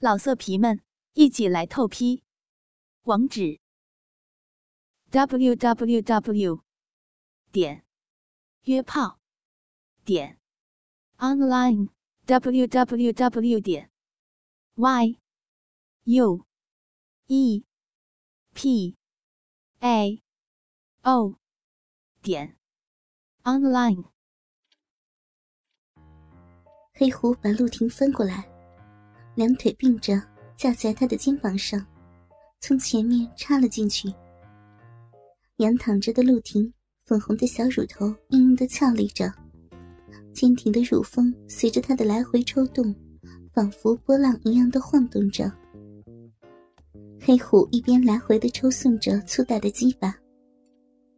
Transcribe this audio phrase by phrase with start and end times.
[0.00, 0.80] 老色皮们，
[1.14, 2.22] 一起来透批！
[3.02, 3.58] 网址
[5.10, 6.62] ：w w w
[7.50, 7.84] 点
[8.62, 9.18] 约炮
[10.04, 10.38] 点
[11.16, 11.88] online
[12.26, 13.90] w w w 点
[14.76, 15.18] y
[16.04, 16.46] u
[17.26, 17.64] e
[18.54, 18.96] p
[19.80, 20.22] a
[21.02, 21.40] o
[22.22, 22.56] 点
[23.42, 24.04] online。
[26.92, 28.57] 黑狐把陆婷翻过来。
[29.38, 30.20] 两腿并着
[30.56, 31.86] 架在他的肩膀上，
[32.58, 34.12] 从前面插了进去。
[35.58, 36.74] 仰躺着的陆婷，
[37.06, 39.32] 粉红的小乳头硬硬的翘立着，
[40.34, 42.92] 坚挺的乳峰随着他的来回抽动，
[43.52, 45.48] 仿佛波浪一样的晃动着。
[47.20, 50.12] 黑虎一边来回的抽送着粗大的鸡巴，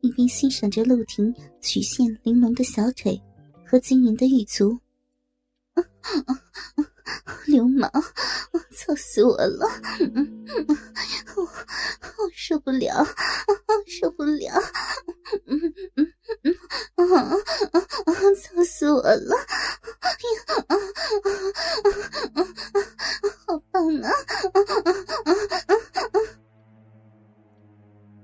[0.03, 3.19] 一边欣赏着陆婷曲线玲珑的小腿
[3.65, 4.79] 和晶莹的玉足。
[7.47, 7.91] 流氓，
[8.73, 9.67] 操死我了！
[11.37, 13.05] 我我受不了，
[13.87, 14.53] 受不了！
[18.37, 19.37] 操死我了！
[23.47, 24.11] 好棒啊！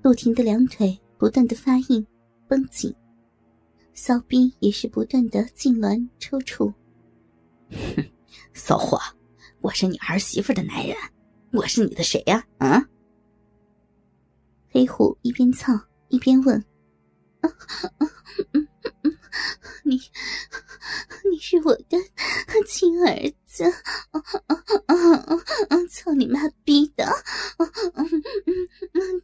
[0.03, 2.05] 陆婷的两腿不断的发硬、
[2.47, 2.95] 绷紧，
[3.93, 6.73] 骚逼也是不断的痉挛抽搐。
[8.57, 8.99] 骚货，
[9.61, 10.97] 我是你儿媳妇的男人，
[11.51, 12.43] 我是你的谁呀？
[12.57, 12.83] 啊！
[14.71, 16.65] 黑虎一边操一边问
[19.85, 19.95] ：“你，
[21.31, 21.97] 你是我的
[22.67, 23.63] 亲儿子？
[25.89, 27.05] 操你妈逼的！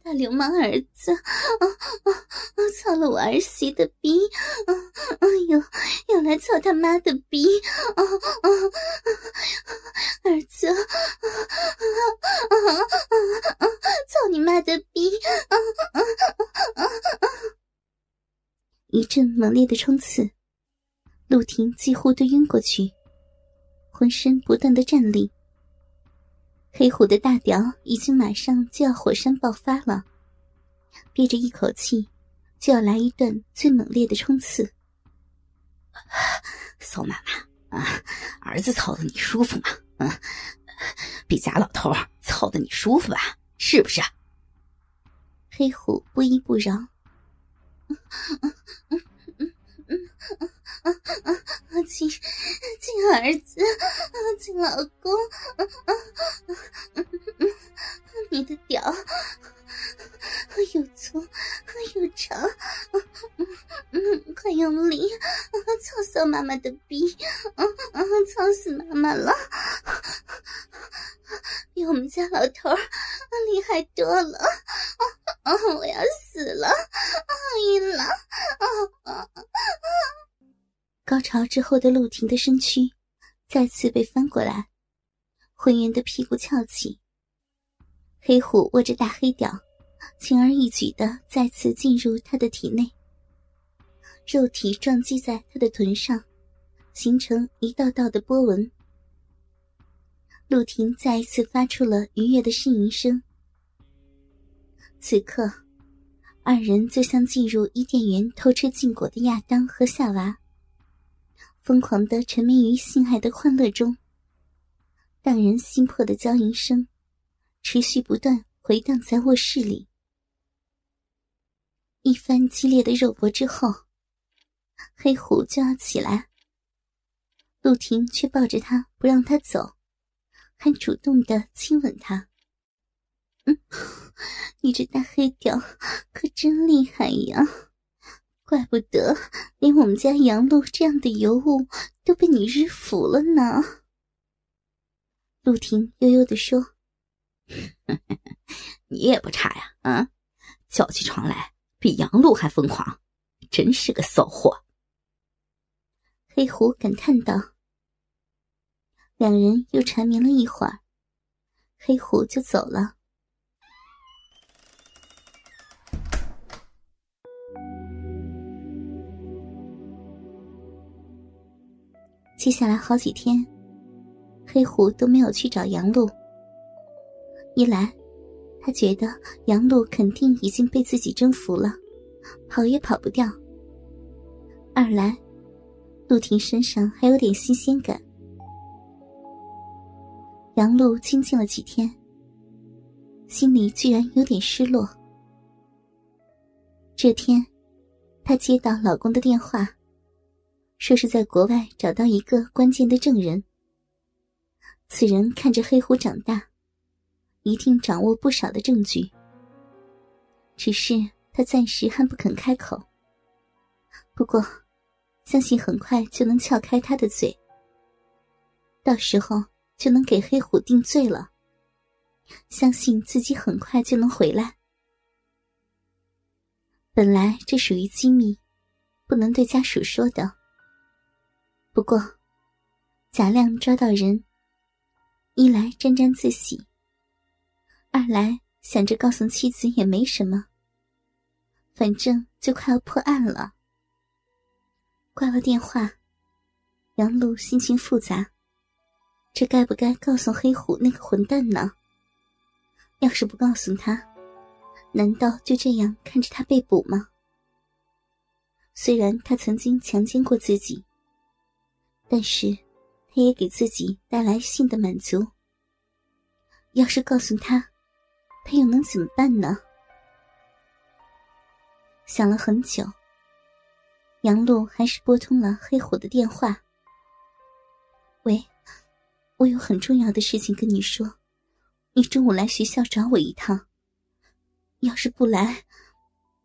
[0.02, 1.66] 大流氓儿子，啊
[2.04, 4.20] 啊啊操了我儿媳的逼！
[5.48, 5.62] 又
[6.14, 7.46] 又来操他妈的逼！
[7.96, 8.48] 啊啊
[10.24, 10.74] 儿子，啊
[12.50, 12.56] 啊
[13.58, 13.66] 啊
[14.08, 15.16] 操你妈的逼！
[15.48, 15.56] 啊
[15.92, 16.00] 啊
[16.74, 16.88] 啊啊
[18.88, 20.30] 一阵猛烈的冲刺，
[21.28, 22.92] 陆婷几乎都晕过去，
[23.90, 25.30] 浑身不断的颤栗。
[26.76, 30.02] 黑虎的大屌已经马上就要火山爆发了，
[31.12, 32.08] 憋着一口气，
[32.58, 34.68] 就要来一段最猛烈的冲刺。
[36.80, 37.14] 宋妈
[37.70, 38.02] 妈啊，
[38.40, 39.68] 儿子操的你舒服吗？
[39.98, 40.10] 嗯，
[41.28, 43.38] 比假老头操的你舒服吧？
[43.56, 44.00] 是不是？
[45.52, 46.88] 黑虎不依不饶。
[51.88, 52.20] 亲亲
[53.12, 53.60] 儿子，
[54.38, 55.12] 亲老公，
[58.30, 58.94] 你的屌
[60.72, 61.26] 又粗
[61.94, 62.50] 又长，
[64.40, 65.10] 快用力，
[65.82, 67.16] 操死妈妈的逼，
[68.34, 69.32] 操死妈妈了，
[71.72, 74.38] 比我们家老头厉害多了，
[75.44, 76.68] 我要死了，
[77.72, 78.04] 晕了。
[81.24, 82.82] 潮之后的陆婷的身躯
[83.48, 84.68] 再次被翻过来，
[85.54, 87.00] 浑圆的屁股翘起。
[88.20, 89.50] 黑虎握着大黑屌，
[90.20, 92.84] 轻而易举的再次进入他的体内，
[94.26, 96.22] 肉体撞击在他的臀上，
[96.92, 98.70] 形成一道道的波纹。
[100.48, 103.20] 陆婷再一次发出了愉悦的呻吟声。
[105.00, 105.50] 此刻，
[106.42, 110.38] 二人就像进入伊甸园偷吃禁果的亚当和夏娃。
[111.64, 113.96] 疯狂的沉迷于性爱的欢乐中，
[115.22, 116.86] 让人心魄的娇吟声
[117.62, 119.88] 持续不断回荡在卧室里。
[122.02, 123.72] 一番激烈的肉搏之后，
[124.94, 126.28] 黑虎就要起来，
[127.62, 129.74] 陆婷却抱着他不让他走，
[130.58, 132.28] 还主动的亲吻他。
[133.46, 133.58] 嗯，
[134.60, 135.58] 你这大黑屌
[136.12, 137.42] 可真厉害呀！
[138.44, 139.16] 怪不得
[139.58, 141.66] 连我们家杨露这样的尤物
[142.04, 143.62] 都被你日服了呢。
[145.42, 146.74] 陆婷悠悠的说
[148.88, 150.08] ：“你也不差呀，啊，
[150.68, 153.00] 叫起床来比杨露还疯狂，
[153.50, 154.64] 真是个骚货。”
[156.28, 157.34] 黑狐感叹道。
[159.16, 160.80] 两人又缠绵了一会儿，
[161.78, 162.96] 黑狐就走了。
[172.44, 173.42] 接下来好几天，
[174.46, 176.06] 黑虎都没有去找杨露。
[177.54, 177.90] 一来，
[178.60, 179.08] 他觉得
[179.46, 181.72] 杨露肯定已经被自己征服了，
[182.46, 183.26] 跑也跑不掉；
[184.74, 185.16] 二来，
[186.06, 187.98] 陆婷身上还有点新鲜感。
[190.56, 191.90] 杨露清静了几天，
[193.26, 194.86] 心里居然有点失落。
[196.94, 197.42] 这天，
[198.22, 199.66] 她接到老公的电话，
[200.78, 203.42] 说是在国外找到一个关键的证人。
[204.88, 206.48] 此人看着黑虎长大，
[207.42, 209.10] 一定掌握不少的证据。
[210.56, 210.94] 只是
[211.32, 212.80] 他暂时还不肯开口。
[214.14, 214.44] 不过，
[215.24, 217.36] 相信很快就能撬开他的嘴，
[218.82, 219.42] 到时候
[219.76, 221.30] 就能给黑虎定罪了。
[222.50, 224.56] 相信自己很快就能回来。
[226.92, 228.38] 本来这属于机密，
[229.06, 230.36] 不能对家属说的。
[231.74, 232.00] 不过，
[233.10, 234.22] 贾亮抓到人，
[235.34, 236.68] 一来沾沾自喜，
[237.90, 240.44] 二来想着告诉妻子也没什么，
[241.74, 243.54] 反正就快要破案了。
[245.14, 245.90] 挂了电话，
[246.94, 248.30] 杨璐心情复杂，
[249.32, 251.72] 这该不该告诉黑虎那个混蛋呢？
[253.00, 254.00] 要是不告诉他，
[254.92, 257.08] 难道就这样看着他被捕吗？
[258.74, 260.84] 虽然他曾经强奸过自己，
[262.14, 262.56] 但是
[263.12, 265.26] 他也给自己带来性的满足。
[266.74, 267.58] 要是告诉他，
[268.44, 269.58] 他又能怎么办呢？
[272.06, 272.84] 想了很久。
[274.22, 276.56] 杨璐还是拨通了黑虎的电话。
[278.22, 278.40] 喂，
[279.36, 281.16] 我有很重要的事情跟你说，
[281.94, 283.66] 你中午来学校找我一趟。
[284.78, 285.64] 要是不来，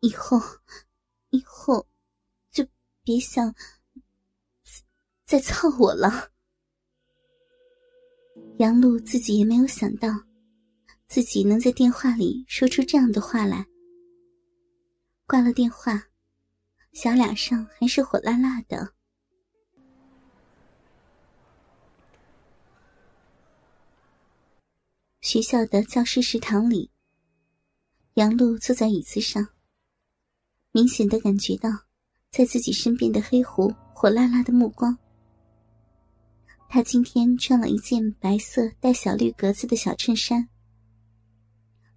[0.00, 0.40] 以后，
[1.28, 1.86] 以后，
[2.50, 2.66] 就
[3.04, 3.54] 别想
[5.30, 6.28] 在操我了。
[8.58, 10.08] 杨璐自己也没有想到，
[11.06, 13.64] 自己能在电话里说出这样的话来。
[15.28, 16.02] 挂了电话。
[16.94, 18.92] 小脸上还是火辣辣的。
[25.20, 26.90] 学校的教师食堂里，
[28.14, 29.46] 杨露坐在椅子上，
[30.72, 31.70] 明显的感觉到
[32.32, 34.98] 在自己身边的黑狐火辣辣的目光。
[36.72, 40.48] 他今天穿了一件白色带小绿格子的小衬衫，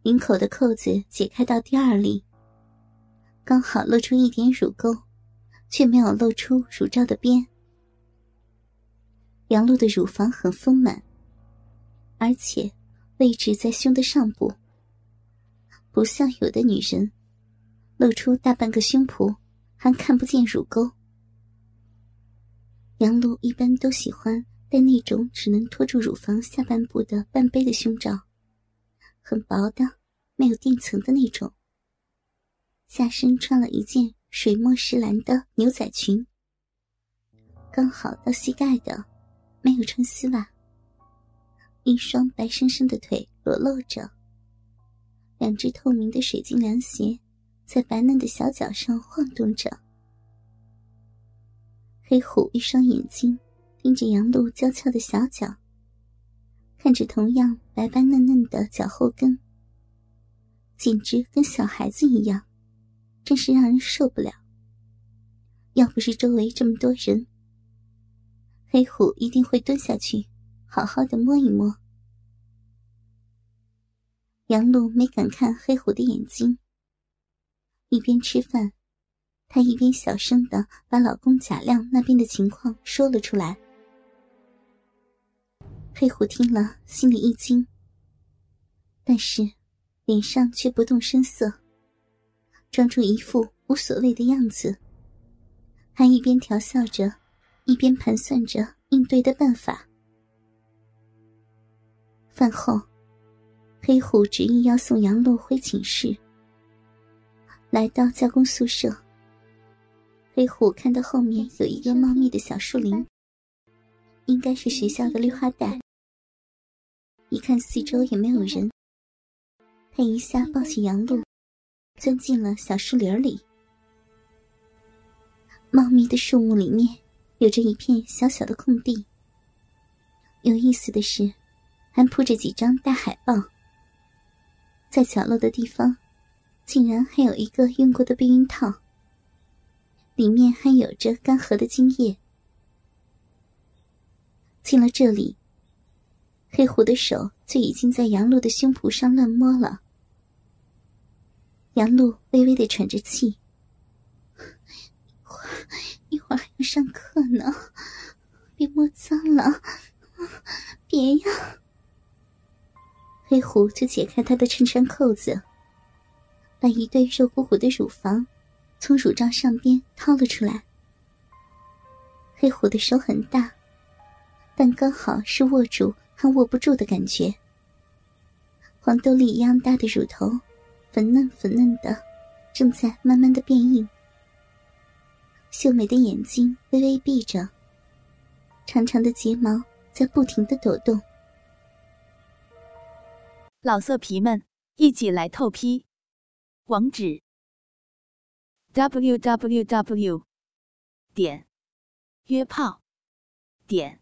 [0.02, 2.26] 领口的扣子解开到第二粒。
[3.46, 4.92] 刚好露出一点乳沟，
[5.70, 7.46] 却没有露出乳罩的边。
[9.50, 11.04] 杨露的乳房很丰满，
[12.18, 12.72] 而且
[13.18, 14.52] 位置在胸的上部，
[15.92, 17.12] 不像有的女人
[17.98, 19.36] 露出大半个胸脯
[19.76, 20.90] 还看不见乳沟。
[22.98, 24.44] 杨璐一般都喜欢
[24.74, 28.20] 戴那种只能托住乳房下半部的半杯的胸罩，
[29.22, 29.86] 很薄的，
[30.36, 31.54] 没有垫层的那种。
[32.88, 36.26] 下身穿了一件水墨石蓝的牛仔裙，
[37.72, 39.06] 刚好到膝盖的，
[39.62, 40.50] 没有穿丝袜。
[41.84, 44.10] 一双白生生的腿裸露着，
[45.38, 47.20] 两只透明的水晶凉鞋
[47.64, 49.70] 在白嫩的小脚上晃动着。
[52.02, 53.38] 黑虎一双眼睛
[53.84, 55.58] 盯着杨露娇俏的小脚，
[56.78, 59.38] 看着同样白白嫩嫩的脚后跟，
[60.78, 62.46] 简直跟小孩子一样。
[63.26, 64.32] 真是让人受不了。
[65.74, 67.28] 要不是周围这么多人，
[68.70, 70.28] 黑虎一定会蹲下去，
[70.66, 71.76] 好好的摸一摸。
[74.48, 76.58] 杨露没敢看黑虎的眼睛，
[77.90, 78.72] 一边吃饭，
[79.50, 83.58] 她一边小声的把老公贾亮那边的情况说了出来。
[85.96, 87.66] 黑虎听了，心里一惊，
[89.04, 89.48] 但是
[90.06, 91.52] 脸上却不动声色。
[92.72, 94.76] 装出一副无所谓的样子，
[95.94, 97.14] 还一边调笑着，
[97.66, 99.88] 一边盘算着应对的办法。
[102.28, 102.82] 饭后，
[103.80, 106.18] 黑虎执意要送杨露回寝室。
[107.70, 108.96] 来到教工宿舍，
[110.34, 113.06] 黑虎看到后面有一个茂密的小树林，
[114.26, 115.80] 应该是学校的绿化带。
[117.30, 118.70] 一看四周也没有人，
[119.92, 121.22] 他一下抱起杨露。
[122.00, 123.40] 钻进了小树林里，
[125.72, 126.98] 茂密的树木里面
[127.38, 129.06] 有着一片小小的空地。
[130.42, 131.32] 有意思的是，
[131.92, 133.34] 还铺着几张大海报。
[134.90, 135.96] 在角落的地方，
[136.66, 138.74] 竟然还有一个用过的避孕套，
[140.16, 142.18] 里面还有着干涸的精液。
[144.64, 145.36] 进了这里，
[146.50, 149.82] 黑虎的手就已经在杨露的胸脯上乱摸了。
[151.74, 153.38] 杨露微微的喘着气，
[154.38, 154.48] 一
[155.24, 155.68] 会儿
[156.10, 157.54] 一会儿还要上课呢，
[158.56, 159.62] 别摸脏了，
[160.88, 161.26] 别呀！
[163.26, 165.42] 黑虎就解开他的衬衫扣子，
[166.60, 168.26] 把一对肉乎乎的乳房
[168.80, 170.64] 从乳罩上边掏了出来。
[172.36, 173.52] 黑虎的手很大，
[174.56, 177.34] 但刚好是握住和握不住的感觉。
[178.80, 180.30] 黄豆粒一样大的乳头，
[180.92, 181.98] 粉嫩粉嫩的，
[182.54, 183.88] 正在慢慢的变硬。
[185.52, 187.48] 秀美的眼睛微微闭着，
[188.66, 191.02] 长长的睫毛在不停的抖动。
[193.62, 194.44] 老色皮们，
[194.76, 195.86] 一起来透批！
[196.66, 197.22] 网址
[198.74, 200.24] ：w w w
[201.14, 201.46] 点
[202.26, 202.82] 约炮
[203.68, 204.02] 点